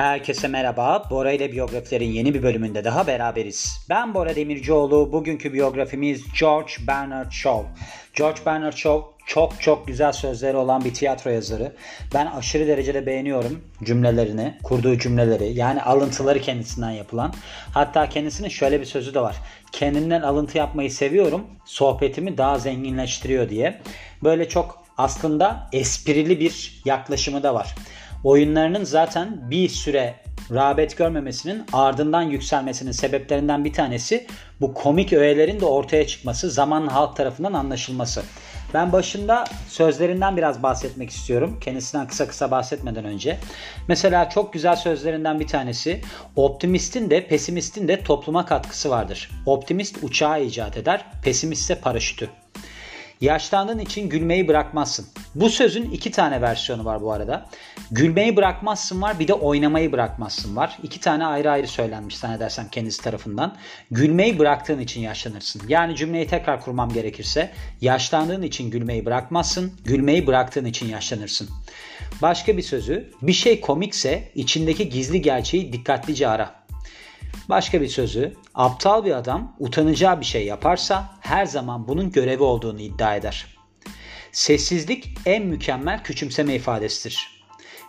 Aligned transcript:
Herkese 0.00 0.48
merhaba. 0.48 1.02
Bora 1.10 1.32
ile 1.32 1.52
biyografilerin 1.52 2.10
yeni 2.10 2.34
bir 2.34 2.42
bölümünde 2.42 2.84
daha 2.84 3.06
beraberiz. 3.06 3.86
Ben 3.88 4.14
Bora 4.14 4.36
Demircioğlu. 4.36 5.12
Bugünkü 5.12 5.52
biyografimiz 5.52 6.22
George 6.40 6.72
Bernard 6.86 7.30
Shaw. 7.30 7.68
George 8.14 8.40
Bernard 8.46 8.72
Shaw 8.72 9.24
çok 9.26 9.60
çok 9.60 9.86
güzel 9.86 10.12
sözleri 10.12 10.56
olan 10.56 10.84
bir 10.84 10.94
tiyatro 10.94 11.30
yazarı. 11.30 11.72
Ben 12.14 12.26
aşırı 12.26 12.66
derecede 12.66 13.06
beğeniyorum 13.06 13.64
cümlelerini, 13.84 14.58
kurduğu 14.62 14.98
cümleleri. 14.98 15.52
Yani 15.52 15.82
alıntıları 15.82 16.40
kendisinden 16.40 16.90
yapılan. 16.90 17.34
Hatta 17.74 18.08
kendisinin 18.08 18.48
şöyle 18.48 18.80
bir 18.80 18.86
sözü 18.86 19.14
de 19.14 19.20
var. 19.20 19.36
Kendinden 19.72 20.22
alıntı 20.22 20.58
yapmayı 20.58 20.90
seviyorum. 20.90 21.46
Sohbetimi 21.64 22.38
daha 22.38 22.58
zenginleştiriyor 22.58 23.48
diye. 23.48 23.80
Böyle 24.22 24.48
çok 24.48 24.84
aslında 24.98 25.68
esprili 25.72 26.40
bir 26.40 26.82
yaklaşımı 26.84 27.42
da 27.42 27.54
var 27.54 27.74
oyunlarının 28.24 28.84
zaten 28.84 29.50
bir 29.50 29.68
süre 29.68 30.14
rağbet 30.50 30.96
görmemesinin 30.96 31.64
ardından 31.72 32.22
yükselmesinin 32.22 32.92
sebeplerinden 32.92 33.64
bir 33.64 33.72
tanesi 33.72 34.26
bu 34.60 34.74
komik 34.74 35.12
öğelerin 35.12 35.60
de 35.60 35.64
ortaya 35.64 36.06
çıkması, 36.06 36.50
zaman 36.50 36.86
halk 36.86 37.16
tarafından 37.16 37.52
anlaşılması. 37.52 38.22
Ben 38.74 38.92
başında 38.92 39.44
sözlerinden 39.68 40.36
biraz 40.36 40.62
bahsetmek 40.62 41.10
istiyorum. 41.10 41.60
Kendisinden 41.60 42.08
kısa 42.08 42.28
kısa 42.28 42.50
bahsetmeden 42.50 43.04
önce. 43.04 43.38
Mesela 43.88 44.28
çok 44.28 44.52
güzel 44.52 44.76
sözlerinden 44.76 45.40
bir 45.40 45.46
tanesi 45.46 46.00
optimistin 46.36 47.10
de 47.10 47.26
pesimistin 47.26 47.88
de 47.88 48.02
topluma 48.02 48.46
katkısı 48.46 48.90
vardır. 48.90 49.30
Optimist 49.46 49.98
uçağı 50.02 50.44
icat 50.44 50.76
eder, 50.76 51.04
pesimist 51.22 51.62
ise 51.62 51.74
paraşütü. 51.74 52.28
Yaşlandığın 53.20 53.78
için 53.78 54.08
gülmeyi 54.08 54.48
bırakmazsın. 54.48 55.06
Bu 55.34 55.50
sözün 55.50 55.90
iki 55.90 56.10
tane 56.10 56.40
versiyonu 56.42 56.84
var 56.84 57.02
bu 57.02 57.12
arada. 57.12 57.46
Gülmeyi 57.90 58.36
bırakmazsın 58.36 59.02
var 59.02 59.18
bir 59.18 59.28
de 59.28 59.34
oynamayı 59.34 59.92
bırakmazsın 59.92 60.56
var. 60.56 60.78
İki 60.82 61.00
tane 61.00 61.26
ayrı 61.26 61.50
ayrı 61.50 61.68
söylenmiş 61.68 62.16
zannedersem 62.16 62.68
kendisi 62.68 63.02
tarafından. 63.02 63.56
Gülmeyi 63.90 64.38
bıraktığın 64.38 64.80
için 64.80 65.00
yaşlanırsın. 65.00 65.62
Yani 65.68 65.96
cümleyi 65.96 66.26
tekrar 66.26 66.60
kurmam 66.60 66.92
gerekirse 66.92 67.50
yaşlandığın 67.80 68.42
için 68.42 68.70
gülmeyi 68.70 69.06
bırakmazsın, 69.06 69.72
gülmeyi 69.84 70.26
bıraktığın 70.26 70.64
için 70.64 70.88
yaşlanırsın. 70.88 71.48
Başka 72.22 72.56
bir 72.56 72.62
sözü 72.62 73.10
bir 73.22 73.32
şey 73.32 73.60
komikse 73.60 74.32
içindeki 74.34 74.88
gizli 74.88 75.22
gerçeği 75.22 75.72
dikkatlice 75.72 76.28
ara. 76.28 76.59
Başka 77.48 77.80
bir 77.80 77.88
sözü, 77.88 78.34
aptal 78.54 79.04
bir 79.04 79.12
adam 79.12 79.56
utanacağı 79.58 80.20
bir 80.20 80.24
şey 80.24 80.46
yaparsa 80.46 81.10
her 81.20 81.46
zaman 81.46 81.88
bunun 81.88 82.10
görevi 82.12 82.42
olduğunu 82.42 82.80
iddia 82.80 83.16
eder. 83.16 83.46
Sessizlik 84.32 85.18
en 85.26 85.46
mükemmel 85.46 86.02
küçümseme 86.02 86.54
ifadesidir. 86.54 87.40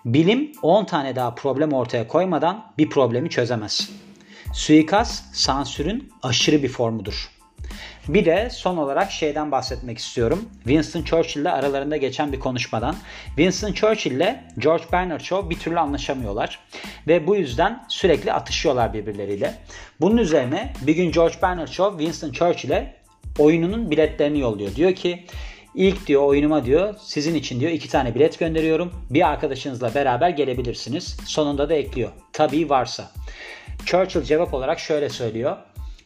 Bilim 0.06 0.52
10 0.62 0.86
tane 0.86 1.16
daha 1.16 1.36
problem 1.36 1.73
ortaya 1.73 2.08
koymadan 2.08 2.73
bir 2.78 2.89
problemi 2.89 3.30
çözemez. 3.30 3.89
Suikast 4.53 5.36
sansürün 5.36 6.14
aşırı 6.23 6.64
bir 6.64 6.69
formudur. 6.69 7.30
Bir 8.14 8.26
de 8.26 8.50
son 8.52 8.78
olarak 8.78 9.12
şeyden 9.12 9.52
bahsetmek 9.52 9.98
istiyorum. 9.98 10.50
Winston 10.64 11.04
Churchill 11.04 11.42
ile 11.42 11.52
aralarında 11.52 11.98
geçen 11.98 12.31
bir 12.31 12.40
konuşmadan. 12.40 12.95
Winston 13.26 13.73
Churchill 13.73 14.12
ile 14.12 14.44
George 14.58 14.84
Bernard 14.92 15.22
Shaw 15.22 15.50
bir 15.50 15.59
türlü 15.59 15.80
anlaşamıyorlar. 15.80 16.59
Ve 17.08 17.28
bu 17.28 17.36
yüzden 17.36 17.86
sürekli 17.90 18.34
atışıyorlar 18.34 18.94
birbirleriyle. 18.94 19.53
Bunun 20.02 20.18
üzerine 20.18 20.73
bir 20.81 20.95
gün 20.95 21.12
George 21.12 21.36
Bernard 21.42 21.68
Shaw 21.68 21.98
Winston 21.98 22.31
Churchill'e 22.31 22.94
oyununun 23.40 23.92
biletlerini 23.92 24.40
yolluyor. 24.40 24.75
Diyor 24.75 24.96
ki 24.96 25.25
İlk 25.75 26.08
diyor 26.08 26.23
oyunuma 26.23 26.66
diyor 26.66 26.96
sizin 27.00 27.36
için 27.36 27.59
diyor 27.59 27.72
iki 27.72 27.90
tane 27.90 28.16
bilet 28.16 28.40
gönderiyorum. 28.40 28.94
Bir 29.09 29.30
arkadaşınızla 29.30 29.96
beraber 29.96 30.30
gelebilirsiniz. 30.30 31.18
Sonunda 31.25 31.70
da 31.70 31.73
ekliyor. 31.73 32.09
Tabii 32.34 32.70
varsa. 32.70 33.12
Churchill 33.86 34.22
cevap 34.22 34.53
olarak 34.53 34.80
şöyle 34.80 35.09
söylüyor. 35.09 35.57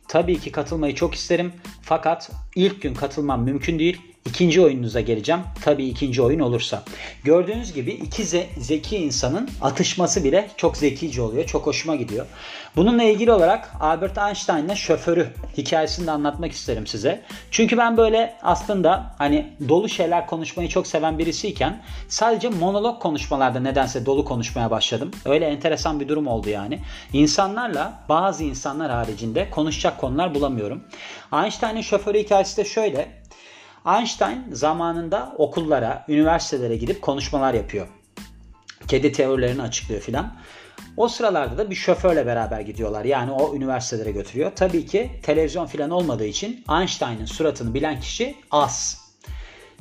Tabii 0.07 0.39
ki 0.39 0.51
katılmayı 0.51 0.95
çok 0.95 1.15
isterim 1.15 1.53
fakat 1.81 2.31
ilk 2.55 2.81
gün 2.81 2.93
katılmam 2.93 3.43
mümkün 3.43 3.79
değil. 3.79 4.14
İkinci 4.25 4.61
oyununuza 4.61 5.01
geleceğim. 5.01 5.41
Tabii 5.63 5.85
ikinci 5.85 6.21
oyun 6.21 6.39
olursa. 6.39 6.83
Gördüğünüz 7.23 7.73
gibi 7.73 7.91
iki 7.91 8.23
ze- 8.23 8.45
zeki 8.59 8.97
insanın 8.97 9.49
atışması 9.61 10.23
bile 10.23 10.49
çok 10.57 10.77
zekice 10.77 11.21
oluyor. 11.21 11.45
Çok 11.45 11.67
hoşuma 11.67 11.95
gidiyor. 11.95 12.25
Bununla 12.75 13.03
ilgili 13.03 13.31
olarak 13.31 13.71
Albert 13.79 14.17
Einstein'la 14.17 14.75
şoförü 14.75 15.27
hikayesini 15.57 16.07
de 16.07 16.11
anlatmak 16.11 16.51
isterim 16.51 16.87
size. 16.87 17.21
Çünkü 17.51 17.77
ben 17.77 17.97
böyle 17.97 18.35
aslında 18.43 19.15
hani 19.17 19.53
dolu 19.69 19.89
şeyler 19.89 20.27
konuşmayı 20.27 20.69
çok 20.69 20.87
seven 20.87 21.19
birisiyken 21.19 21.81
sadece 22.07 22.49
monolog 22.49 23.01
konuşmalarda 23.01 23.59
nedense 23.59 24.05
dolu 24.05 24.25
konuşmaya 24.25 24.71
başladım. 24.71 25.11
Öyle 25.25 25.45
enteresan 25.45 25.99
bir 25.99 26.07
durum 26.07 26.27
oldu 26.27 26.49
yani. 26.49 26.79
İnsanlarla 27.13 27.93
bazı 28.09 28.43
insanlar 28.43 28.91
haricinde 28.91 29.49
konuşacak 29.49 29.97
konular 29.97 30.35
bulamıyorum. 30.35 30.83
Einstein'ın 31.33 31.81
şoförü 31.81 32.19
hikayesi 32.19 32.57
de 32.57 32.65
şöyle. 32.65 33.24
Einstein 33.85 34.45
zamanında 34.51 35.33
okullara, 35.37 36.05
üniversitelere 36.07 36.75
gidip 36.75 37.01
konuşmalar 37.01 37.53
yapıyor. 37.53 37.87
Kedi 38.87 39.11
teorilerini 39.11 39.61
açıklıyor 39.61 40.01
filan. 40.01 40.33
O 40.97 41.07
sıralarda 41.07 41.57
da 41.57 41.69
bir 41.69 41.75
şoförle 41.75 42.25
beraber 42.25 42.59
gidiyorlar. 42.61 43.05
Yani 43.05 43.31
o 43.31 43.55
üniversitelere 43.55 44.11
götürüyor. 44.11 44.51
Tabii 44.55 44.85
ki 44.85 45.11
televizyon 45.23 45.65
filan 45.65 45.89
olmadığı 45.89 46.25
için 46.25 46.63
Einstein'ın 46.79 47.25
suratını 47.25 47.73
bilen 47.73 47.99
kişi 47.99 48.35
az. 48.51 49.05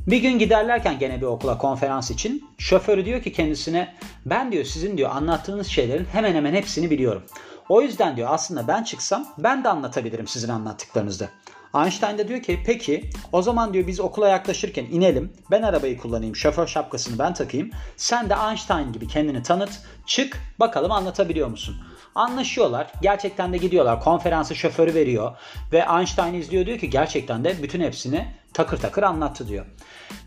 Bir 0.06 0.19
gün 0.19 0.38
giderlerken 0.38 0.98
gene 0.98 1.20
bir 1.20 1.26
okula 1.26 1.59
konferans 1.59 2.10
için 2.10 2.50
şoförü 2.59 3.04
diyor 3.04 3.22
ki 3.22 3.32
kendisine 3.32 3.94
ben 4.26 4.53
diyor 4.53 4.64
sizin 4.64 4.98
diyor 4.98 5.10
anlattığınız 5.10 5.66
şeylerin 5.66 6.06
hemen 6.12 6.34
hemen 6.34 6.54
hepsini 6.54 6.91
biliyorum. 6.91 7.22
O 7.69 7.82
yüzden 7.82 8.16
diyor 8.16 8.28
aslında 8.31 8.69
ben 8.69 8.82
çıksam 8.82 9.26
ben 9.38 9.64
de 9.64 9.69
anlatabilirim 9.69 10.26
sizin 10.26 10.48
anlattıklarınızda. 10.48 11.28
Einstein 11.75 12.19
de 12.19 12.29
diyor 12.29 12.43
ki 12.43 12.61
peki 12.67 13.11
o 13.33 13.43
zaman 13.43 13.75
diyor 13.75 13.87
biz 13.87 14.01
okula 14.01 14.29
yaklaşırken 14.29 14.85
inelim. 14.85 15.33
Ben 15.51 15.62
arabayı 15.62 15.99
kullanayım. 15.99 16.37
Şoför 16.37 16.67
şapkasını 16.67 17.19
ben 17.19 17.35
takayım. 17.35 17.71
Sen 17.97 18.31
de 18.31 18.35
Einstein 18.49 18.93
gibi 18.93 19.09
kendini 19.09 19.43
tanıt. 19.43 19.71
Çık 20.07 20.41
bakalım 20.61 20.93
anlatabiliyor 20.93 21.49
musun? 21.49 21.77
Anlaşıyorlar. 22.15 22.93
Gerçekten 23.03 23.53
de 23.53 23.57
gidiyorlar. 23.57 24.01
Konferansı 24.01 24.55
şoförü 24.55 24.95
veriyor. 24.95 25.37
Ve 25.73 25.85
Einstein 25.99 26.35
izliyor 26.35 26.67
diyor 26.67 26.79
ki 26.79 26.91
gerçekten 26.91 27.45
de 27.45 27.62
bütün 27.62 27.81
hepsini 27.81 28.27
takır 28.53 28.79
takır 28.79 29.03
anlattı 29.03 29.49
diyor. 29.49 29.67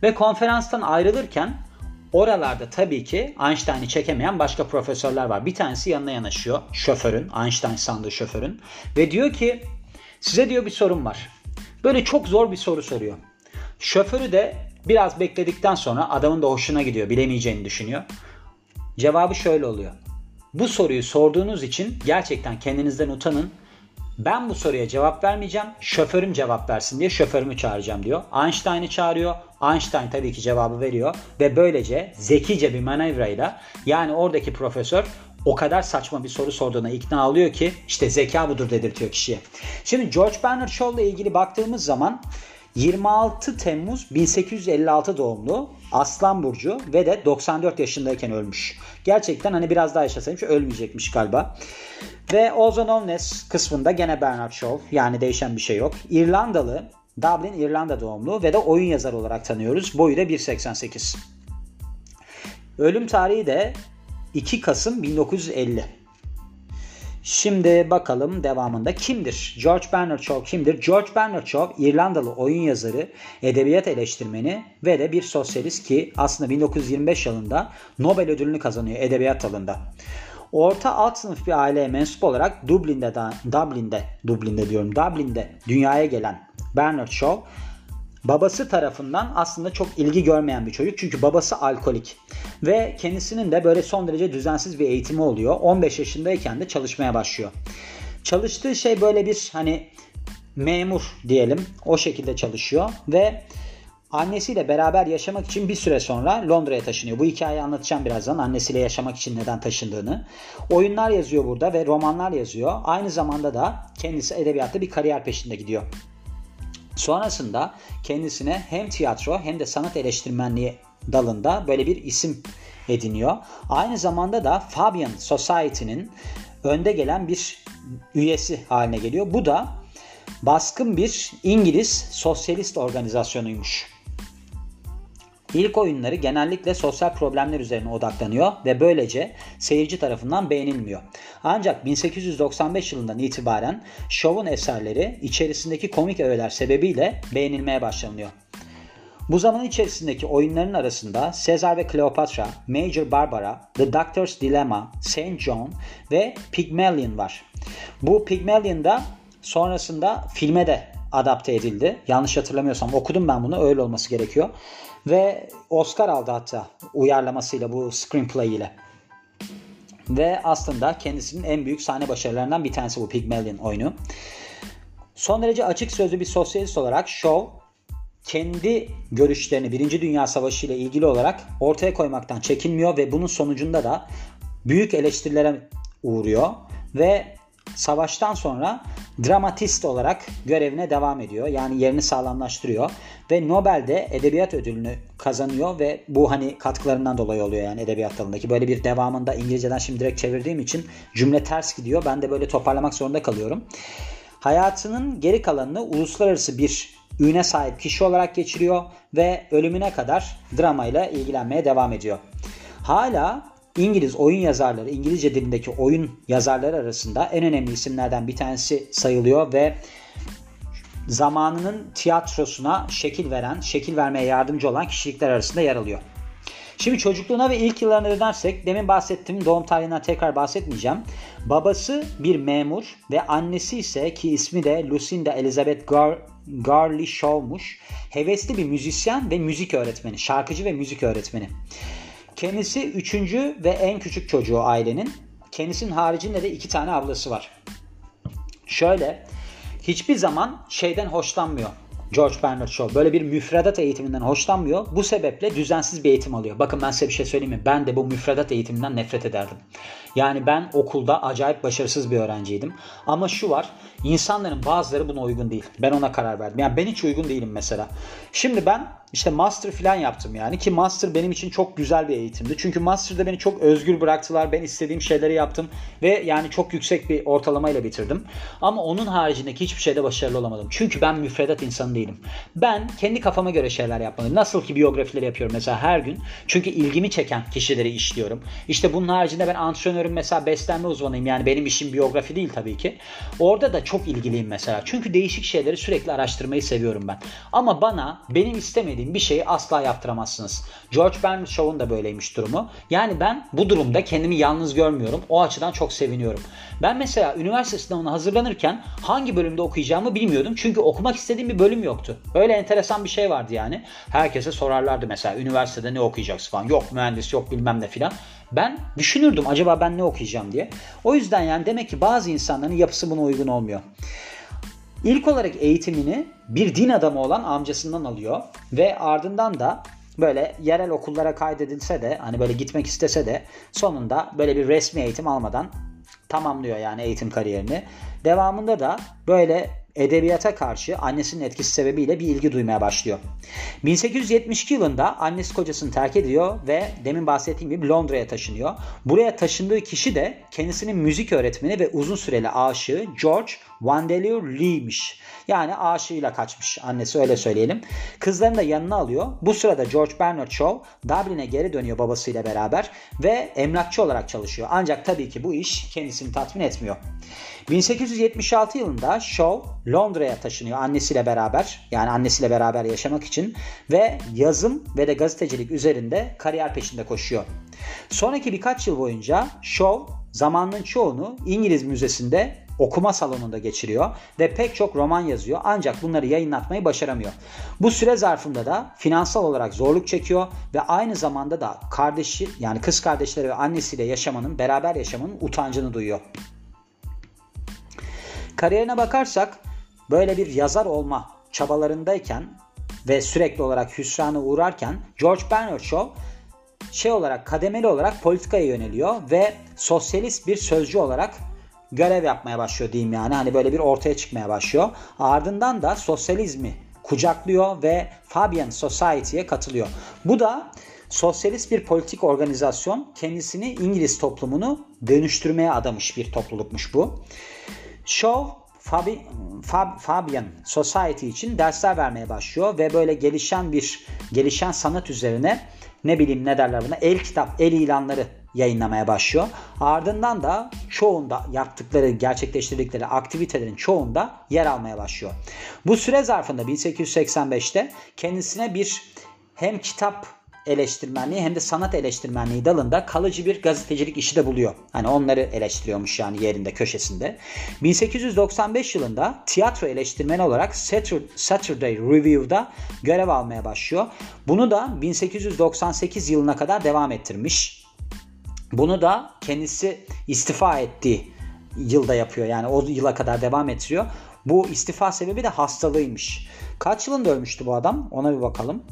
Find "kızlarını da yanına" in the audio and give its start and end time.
358.19-358.95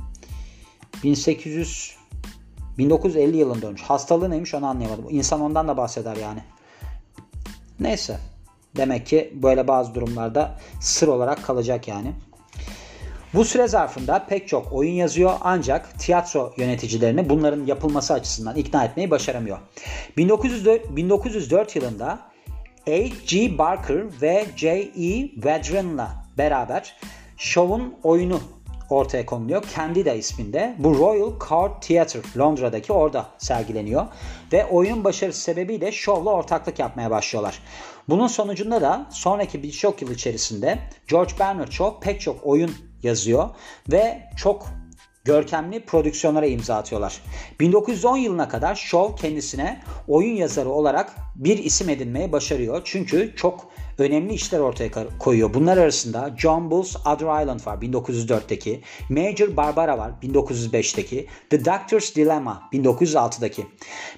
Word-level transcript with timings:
1800 1.05 1.95
1950 2.77 3.38
yılında 3.38 3.67
ölmüş. 3.67 3.81
Hastalığı 3.81 4.29
neymiş 4.29 4.53
onu 4.53 4.65
anlayamadım. 4.65 5.05
İnsan 5.09 5.41
ondan 5.41 5.67
da 5.67 5.77
bahseder 5.77 6.15
yani. 6.15 6.39
Neyse. 7.79 8.19
Demek 8.77 9.07
ki 9.07 9.33
böyle 9.35 9.67
bazı 9.67 9.95
durumlarda 9.95 10.59
sır 10.79 11.07
olarak 11.07 11.45
kalacak 11.45 11.88
yani. 11.88 12.13
Bu 13.33 13.45
süre 13.45 13.67
zarfında 13.67 14.25
pek 14.25 14.47
çok 14.47 14.74
oyun 14.74 14.93
yazıyor 14.93 15.33
ancak 15.41 16.00
tiyatro 16.00 16.53
yöneticilerini 16.57 17.29
bunların 17.29 17.65
yapılması 17.65 18.13
açısından 18.13 18.55
ikna 18.55 18.85
etmeyi 18.85 19.12
başaramıyor. 19.12 19.57
1904, 20.17 20.95
1904 20.95 21.75
yılında 21.75 22.19
H.G. 22.85 23.57
Barker 23.57 24.21
ve 24.21 24.45
J.E. 24.55 25.29
Vedran'la 25.45 26.25
beraber 26.38 26.97
şovun 27.38 27.95
oyunu 28.03 28.39
ortaya 28.89 29.25
konuluyor. 29.25 29.63
Candida 29.75 30.13
isminde. 30.13 30.75
Bu 30.80 30.98
Royal 31.00 31.32
Court 31.50 31.82
Theatre 31.82 32.20
Londra'daki 32.38 32.94
orada 32.94 33.25
sergileniyor. 33.38 34.06
Ve 34.54 34.65
oyunun 34.65 35.04
başarısı 35.04 35.42
sebebiyle 35.42 35.92
şovla 35.92 36.32
ortaklık 36.32 36.80
yapmaya 36.80 37.12
başlıyorlar. 37.12 37.60
Bunun 38.10 38.27
sonucunda 38.27 38.82
da 38.82 39.06
sonraki 39.10 39.63
birçok 39.63 40.01
yıl 40.01 40.12
içerisinde 40.12 40.80
George 41.08 41.34
Bernard 41.39 41.72
Shaw 41.72 42.12
pek 42.12 42.22
çok 42.22 42.46
oyun 42.46 42.72
yazıyor 43.04 43.50
ve 43.92 44.22
çok 44.38 44.65
görkemli 45.25 45.86
prodüksiyonlara 45.86 46.46
imza 46.46 46.75
atıyorlar. 46.75 47.22
1910 47.60 48.18
yılına 48.18 48.50
kadar 48.50 48.75
Shaw 48.75 49.27
kendisine 49.27 49.82
oyun 50.08 50.36
yazarı 50.36 50.70
olarak 50.70 51.15
bir 51.36 51.58
isim 51.58 51.89
edinmeye 51.89 52.32
başarıyor. 52.32 52.82
Çünkü 52.86 53.34
çok 53.36 53.72
önemli 53.98 54.34
işler 54.34 54.60
ortaya 54.60 54.90
koyuyor. 55.20 55.54
Bunlar 55.54 55.78
arasında 55.78 56.36
John 56.38 56.72
Bull's 56.72 56.96
Other 56.96 57.44
Island 57.44 57.66
var 57.66 57.78
1904'teki, 57.78 58.82
Major 59.10 59.58
Barbara 59.58 59.98
var 59.98 60.12
1905'teki, 60.24 61.28
The 61.50 61.66
Doctor's 61.66 62.16
Dilemma 62.16 62.70
1906'daki. 62.74 63.66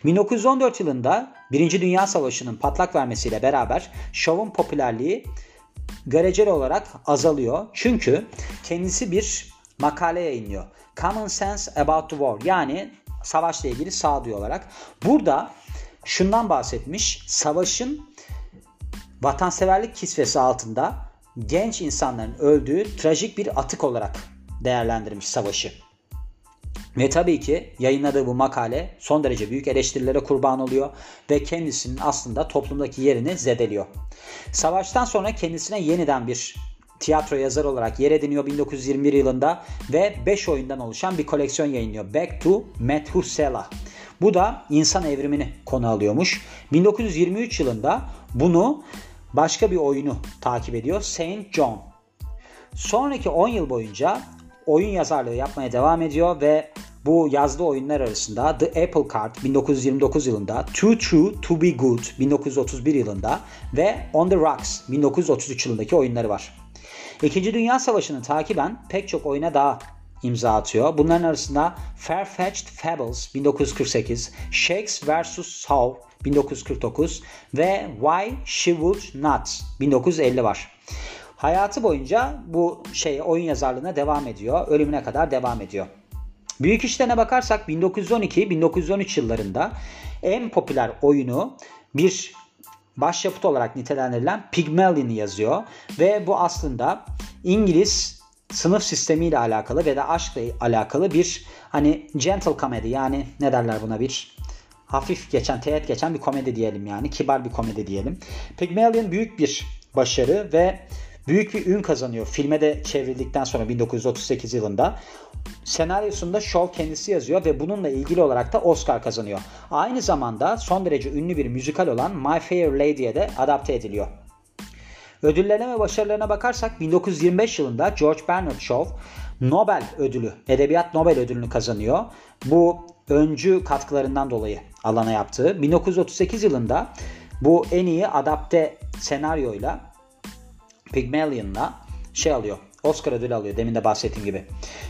1914 0.06 0.80
yılında 0.80 1.34
Birinci 1.52 1.82
Dünya 1.82 2.08
Savaşı'nın 2.08 2.56
patlak 2.56 2.96
vermesiyle 2.96 3.42
beraber 3.42 3.92
Shaw'un 4.14 4.50
popülerliği 4.50 5.26
göreceli 6.06 6.50
olarak 6.50 6.88
azalıyor. 7.06 7.66
Çünkü 7.74 8.26
kendisi 8.64 9.12
bir 9.12 9.54
makale 9.80 10.20
yayınlıyor. 10.20 10.64
Common 11.02 11.28
Sense 11.28 11.82
About 11.82 12.10
the 12.10 12.18
War 12.18 12.42
yani 12.46 12.92
savaşla 13.24 13.70
ilgili 13.70 13.92
sağduyu 13.92 14.36
olarak. 14.36 14.70
Burada 15.06 15.52
şundan 16.06 16.50
bahsetmiş. 16.50 17.24
Savaşın 17.28 18.08
vatanseverlik 19.22 19.96
kisvesi 19.96 20.40
altında 20.40 20.96
genç 21.46 21.82
insanların 21.82 22.36
öldüğü 22.40 22.96
trajik 22.98 23.38
bir 23.38 23.60
atık 23.60 23.84
olarak 23.84 24.16
değerlendirmiş 24.64 25.28
savaşı. 25.28 25.72
Ve 26.98 27.10
tabii 27.10 27.40
ki 27.40 27.74
yayınladığı 27.80 28.28
bu 28.28 28.34
makale 28.34 28.96
son 29.00 29.24
derece 29.24 29.50
büyük 29.50 29.68
eleştirilere 29.68 30.20
kurban 30.20 30.60
oluyor 30.60 30.90
ve 31.30 31.44
kendisinin 31.44 32.00
aslında 32.02 32.48
toplumdaki 32.48 33.02
yerini 33.02 33.38
zedeliyor. 33.38 33.86
Savaştan 34.52 35.06
sonra 35.06 35.36
kendisine 35.36 35.80
yeniden 35.80 36.28
bir 36.28 36.56
tiyatro 37.00 37.36
yazarı 37.36 37.70
olarak 37.70 38.00
yer 38.00 38.12
ediniyor 38.12 38.46
1921 38.46 39.14
yılında 39.14 39.64
ve 39.94 40.16
5 40.26 40.50
oyundan 40.50 40.80
oluşan 40.80 41.18
bir 41.18 41.26
koleksiyon 41.26 41.70
yayınlıyor. 41.70 42.14
Back 42.14 42.42
to 42.42 42.64
Methuselah. 42.80 43.70
Bu 44.22 44.34
da 44.34 44.66
insan 44.70 45.06
evrimini 45.06 45.54
konu 45.66 45.88
alıyormuş. 45.90 46.42
1923 46.72 47.60
yılında 47.60 48.02
bunu 48.34 48.84
başka 49.34 49.72
bir 49.72 49.78
oyunu 49.78 50.16
takip 50.42 50.76
ediyor. 50.76 51.02
Saint 51.02 51.54
John. 51.54 51.82
Sonraki 52.76 53.30
10 53.30 53.48
yıl 53.48 53.70
boyunca 53.70 54.22
oyun 54.66 54.90
yazarlığı 54.90 55.36
yapmaya 55.36 55.72
devam 55.72 56.02
ediyor 56.02 56.42
ve 56.42 56.72
bu 57.06 57.28
yazdığı 57.32 57.64
oyunlar 57.64 58.02
arasında 58.02 58.58
The 58.58 58.68
Apple 58.68 59.14
Card 59.14 59.36
1929 59.44 60.28
yılında, 60.28 60.66
Too 60.74 60.98
True 60.98 61.42
To 61.42 61.62
Be 61.62 61.72
Good 61.72 62.00
1931 62.20 62.96
yılında 62.96 63.40
ve 63.74 63.98
On 64.14 64.30
The 64.30 64.36
Rocks 64.36 64.82
1933 64.90 65.66
yılındaki 65.66 65.96
oyunları 65.96 66.30
var. 66.30 66.54
İkinci 67.24 67.54
Dünya 67.54 67.80
Savaşı'nı 67.80 68.22
takiben 68.22 68.82
pek 68.90 69.08
çok 69.08 69.26
oyuna 69.26 69.54
daha 69.54 69.80
imza 70.24 70.56
atıyor. 70.56 70.98
Bunların 70.98 71.24
arasında 71.24 71.76
Farfetched 71.98 72.68
Fables 72.68 73.36
1948, 73.36 74.32
Shakes 74.52 75.04
vs. 75.08 75.48
Saw 75.48 76.02
1949 76.26 77.24
ve 77.58 77.88
Why 78.00 78.36
She 78.46 78.72
Would 78.72 79.02
Not 79.24 79.62
1950 79.80 80.44
var. 80.44 80.72
Hayatı 81.36 81.84
boyunca 81.84 82.44
bu 82.48 82.84
şey 82.94 83.22
oyun 83.26 83.44
yazarlığına 83.44 83.96
devam 83.96 84.28
ediyor. 84.28 84.68
Ölümüne 84.68 85.04
kadar 85.04 85.32
devam 85.32 85.62
ediyor. 85.62 85.88
Büyük 86.62 86.84
işlerine 86.84 87.18
bakarsak 87.18 87.70
1912-1913 87.70 89.20
yıllarında 89.20 89.72
en 90.24 90.50
popüler 90.50 90.92
oyunu 91.02 91.58
bir 91.96 92.34
başyapıt 92.98 93.46
olarak 93.46 93.76
nitelendirilen 93.76 94.44
Pygmalion'ı 94.52 95.12
yazıyor 95.12 95.64
ve 96.00 96.28
bu 96.28 96.38
aslında 96.38 97.06
İngiliz 97.44 98.17
sınıf 98.52 98.84
sistemiyle 98.84 99.38
alakalı 99.38 99.86
ve 99.86 99.96
de 99.96 100.04
aşkla 100.04 100.42
alakalı 100.62 101.12
bir 101.12 101.46
hani 101.70 102.08
gentle 102.18 102.52
comedy 102.60 102.88
yani 102.88 103.28
ne 103.40 103.52
derler 103.52 103.82
buna 103.82 104.00
bir 104.00 104.38
hafif 104.86 105.32
geçen, 105.32 105.62
teğet 105.62 105.88
geçen 105.88 106.14
bir 106.14 106.20
komedi 106.20 106.56
diyelim 106.56 106.88
yani. 106.88 107.10
Kibar 107.10 107.46
bir 107.46 107.50
komedi 107.50 107.88
diyelim. 107.88 108.20
Pygmalion 108.58 109.12
büyük 109.12 109.40
bir 109.40 109.66
başarı 109.96 110.50
ve 110.54 110.80
büyük 111.28 111.54
bir 111.54 111.66
ün 111.66 111.82
kazanıyor. 111.82 112.26
Filme 112.26 112.62
de 112.62 112.84
çevrildikten 112.84 113.44
sonra 113.44 113.70
1938 113.70 114.54
yılında. 114.54 115.00
Senaryosunu 115.64 116.34
da 116.34 116.42
Shaw 116.42 116.78
kendisi 116.78 117.12
yazıyor 117.12 117.46
ve 117.46 117.60
bununla 117.60 117.90
ilgili 117.90 118.22
olarak 118.22 118.54
da 118.54 118.62
Oscar 118.62 119.04
kazanıyor. 119.04 119.40
Aynı 119.72 120.02
zamanda 120.02 120.58
son 120.58 120.86
derece 120.86 121.12
ünlü 121.12 121.38
bir 121.38 121.48
müzikal 121.48 121.88
olan 121.88 122.16
My 122.16 122.40
Fair 122.40 122.72
Lady'ye 122.72 123.16
de 123.16 123.30
adapte 123.38 123.74
ediliyor. 123.74 124.08
Ödüllerine 125.24 125.74
ve 125.74 125.80
başarılarına 125.80 126.30
bakarsak 126.30 126.80
1925 126.80 127.60
yılında 127.60 127.90
George 127.90 128.22
Bernard 128.28 128.60
Shaw 128.60 128.96
Nobel 129.42 129.84
ödülü, 129.98 130.34
Edebiyat 130.48 130.94
Nobel 130.94 131.20
ödülünü 131.20 131.50
kazanıyor. 131.50 132.06
Bu 132.46 132.78
öncü 133.10 133.64
katkılarından 133.64 134.30
dolayı 134.30 134.60
alana 134.84 135.12
yaptığı. 135.12 135.62
1938 135.62 136.44
yılında 136.44 136.88
Bu 137.42 137.66
en 137.72 137.86
iyi 137.86 138.08
adapte 138.08 138.78
senaryoyla 139.00 139.80
Pygmalion'la 140.94 141.74
şey 142.14 142.34
alıyor. 142.34 142.58
Oscar 142.84 143.12
ödülü 143.12 143.36
alıyor 143.36 143.58
demin 143.58 143.76
de 143.76 143.84
bahsettiğim 143.84 144.26
gibi. 144.26 144.46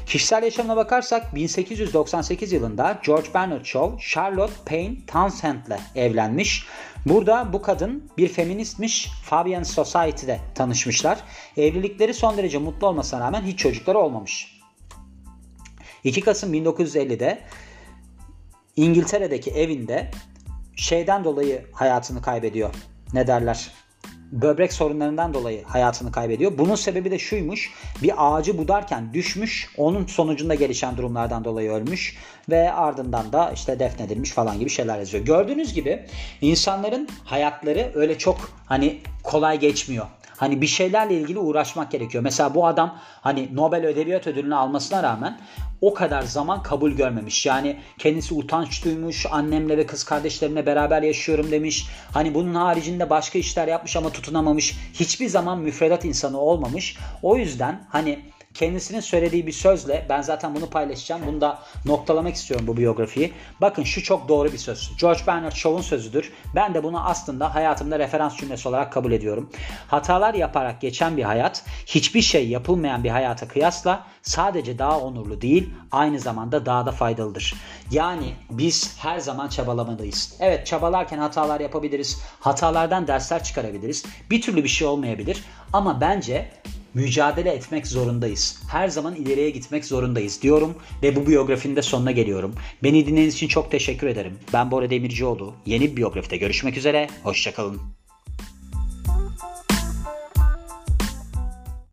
Kişisel 0.06 0.44
yaşamına 0.44 0.76
bakarsak 0.76 1.36
1898 1.36 2.52
yılında 2.52 3.00
George 3.06 3.34
Bernard 3.34 3.66
Shaw 3.66 4.10
Charlotte 4.10 4.54
Payne 4.66 4.96
Townsend'le 5.08 5.80
evlenmiş. 5.96 6.66
Burada 7.06 7.54
bu 7.54 7.62
kadın 7.62 8.12
bir 8.18 8.28
feministmiş. 8.28 9.10
Fabian 9.24 9.64
Society'de 9.64 10.40
tanışmışlar. 10.56 11.20
Evlilikleri 11.58 12.14
son 12.14 12.38
derece 12.38 12.58
mutlu 12.58 12.88
olmasına 12.88 13.20
rağmen 13.20 13.42
hiç 13.42 13.60
çocukları 13.60 13.98
olmamış. 13.98 14.58
2 16.04 16.22
Kasım 16.22 16.54
1950'de 16.54 17.42
İngiltere'deki 18.76 19.52
evinde 19.52 20.12
şeyden 20.76 21.24
dolayı 21.24 21.66
hayatını 21.72 22.22
kaybediyor. 22.22 22.76
Ne 23.14 23.28
derler? 23.28 23.72
Böbrek 24.32 24.74
sorunlarından 24.74 25.34
dolayı 25.34 25.64
hayatını 25.64 26.12
kaybediyor. 26.12 26.58
Bunun 26.58 26.76
sebebi 26.76 27.12
de 27.12 27.20
şuymuş. 27.20 27.72
Bir 28.04 28.14
ağacı 28.18 28.58
budarken 28.58 29.14
düşmüş. 29.14 29.70
Onun 29.78 30.06
sonucunda 30.06 30.56
gelişen 30.56 30.98
durumlardan 30.98 31.44
dolayı 31.44 31.72
ölmüş 31.72 32.18
ve 32.50 32.74
ardından 32.74 33.34
da 33.34 33.52
işte 33.52 33.80
defnedilmiş 33.80 34.32
falan 34.32 34.60
gibi 34.60 34.70
şeyler 34.70 35.00
yazıyor. 35.00 35.26
Gördüğünüz 35.26 35.74
gibi 35.74 36.06
insanların 36.42 37.10
hayatları 37.24 37.92
öyle 37.96 38.18
çok 38.18 38.52
hani 38.66 38.98
kolay 39.24 39.60
geçmiyor. 39.60 40.06
Hani 40.38 40.62
bir 40.62 40.68
şeylerle 40.68 41.14
ilgili 41.14 41.40
uğraşmak 41.40 41.92
gerekiyor. 41.92 42.24
Mesela 42.24 42.56
bu 42.56 42.68
adam 42.68 42.98
hani 43.22 43.56
Nobel 43.56 43.84
Edebiyat 43.84 44.28
Ödülünü 44.28 44.56
almasına 44.56 45.04
rağmen 45.04 45.40
o 45.82 45.94
kadar 45.94 46.22
zaman 46.22 46.64
kabul 46.64 46.92
görmemiş. 46.92 47.46
Yani 47.46 47.80
kendisi 47.98 48.34
utanç 48.34 48.86
duymuş, 48.86 49.26
annemle 49.32 49.78
ve 49.78 49.86
kız 49.86 50.04
kardeşlerimle 50.04 50.66
beraber 50.66 51.04
yaşıyorum 51.04 51.52
demiş. 51.52 51.88
Hani 52.14 52.34
bunun 52.34 52.56
haricinde 52.56 53.10
başka 53.10 53.40
işler 53.40 53.68
yapmış 53.68 53.96
ama 53.96 54.10
tutunamamış. 54.10 54.76
Hiçbir 54.94 55.28
zaman 55.28 55.60
müfredat 55.60 56.06
insanı 56.06 56.40
olmamış. 56.40 56.98
O 57.22 57.38
yüzden 57.38 57.84
hani 57.90 58.20
kendisinin 58.58 59.00
söylediği 59.00 59.48
bir 59.48 59.52
sözle 59.52 60.06
ben 60.10 60.22
zaten 60.22 60.56
bunu 60.56 60.70
paylaşacağım. 60.70 61.22
Bunu 61.28 61.42
da 61.42 61.60
noktalamak 61.86 62.36
istiyorum 62.36 62.68
bu 62.68 62.78
biyografiyi. 62.78 63.34
Bakın 63.62 63.84
şu 63.84 64.04
çok 64.04 64.30
doğru 64.30 64.52
bir 64.52 64.58
söz. 64.58 64.92
George 65.00 65.20
Bernard 65.28 65.52
Shaw'un 65.52 65.82
sözüdür. 65.82 66.34
Ben 66.56 66.74
de 66.74 66.84
bunu 66.84 67.08
aslında 67.08 67.56
hayatımda 67.56 68.00
referans 68.00 68.38
cümlesi 68.38 68.70
olarak 68.70 68.94
kabul 68.94 69.12
ediyorum. 69.12 69.50
Hatalar 69.88 70.34
yaparak 70.34 70.82
geçen 70.82 71.18
bir 71.18 71.24
hayat 71.24 71.64
hiçbir 71.86 72.22
şey 72.22 72.48
yapılmayan 72.48 73.04
bir 73.04 73.10
hayata 73.10 73.48
kıyasla 73.48 74.06
sadece 74.22 74.80
daha 74.80 75.00
onurlu 75.00 75.42
değil 75.42 75.70
aynı 75.92 76.20
zamanda 76.20 76.66
daha 76.66 76.86
da 76.86 76.92
faydalıdır. 76.92 77.54
Yani 77.92 78.34
biz 78.50 78.98
her 79.00 79.20
zaman 79.20 79.48
çabalamalıyız. 79.48 80.36
Evet 80.40 80.68
çabalarken 80.68 81.18
hatalar 81.18 81.60
yapabiliriz. 81.60 82.22
Hatalardan 82.40 83.08
dersler 83.08 83.44
çıkarabiliriz. 83.44 84.06
Bir 84.30 84.42
türlü 84.42 84.64
bir 84.64 84.70
şey 84.70 84.88
olmayabilir. 84.88 85.44
Ama 85.74 86.02
bence 86.02 86.52
mücadele 86.98 87.52
etmek 87.52 87.88
zorundayız. 87.88 88.60
Her 88.72 88.88
zaman 88.88 89.16
ileriye 89.16 89.50
gitmek 89.50 89.86
zorundayız 89.86 90.42
diyorum 90.42 90.76
ve 91.04 91.16
bu 91.16 91.28
biyografinin 91.28 91.76
de 91.76 91.82
sonuna 91.82 92.12
geliyorum. 92.12 92.56
Beni 92.84 93.06
dinlediğiniz 93.06 93.36
için 93.36 93.48
çok 93.48 93.72
teşekkür 93.72 94.08
ederim. 94.08 94.40
Ben 94.54 94.72
Bora 94.72 94.90
Demircioğlu. 94.90 95.54
Yeni 95.66 95.92
bir 95.92 95.98
biyografide 95.98 96.38
görüşmek 96.38 96.78
üzere. 96.78 97.08
Hoşçakalın. 97.24 97.82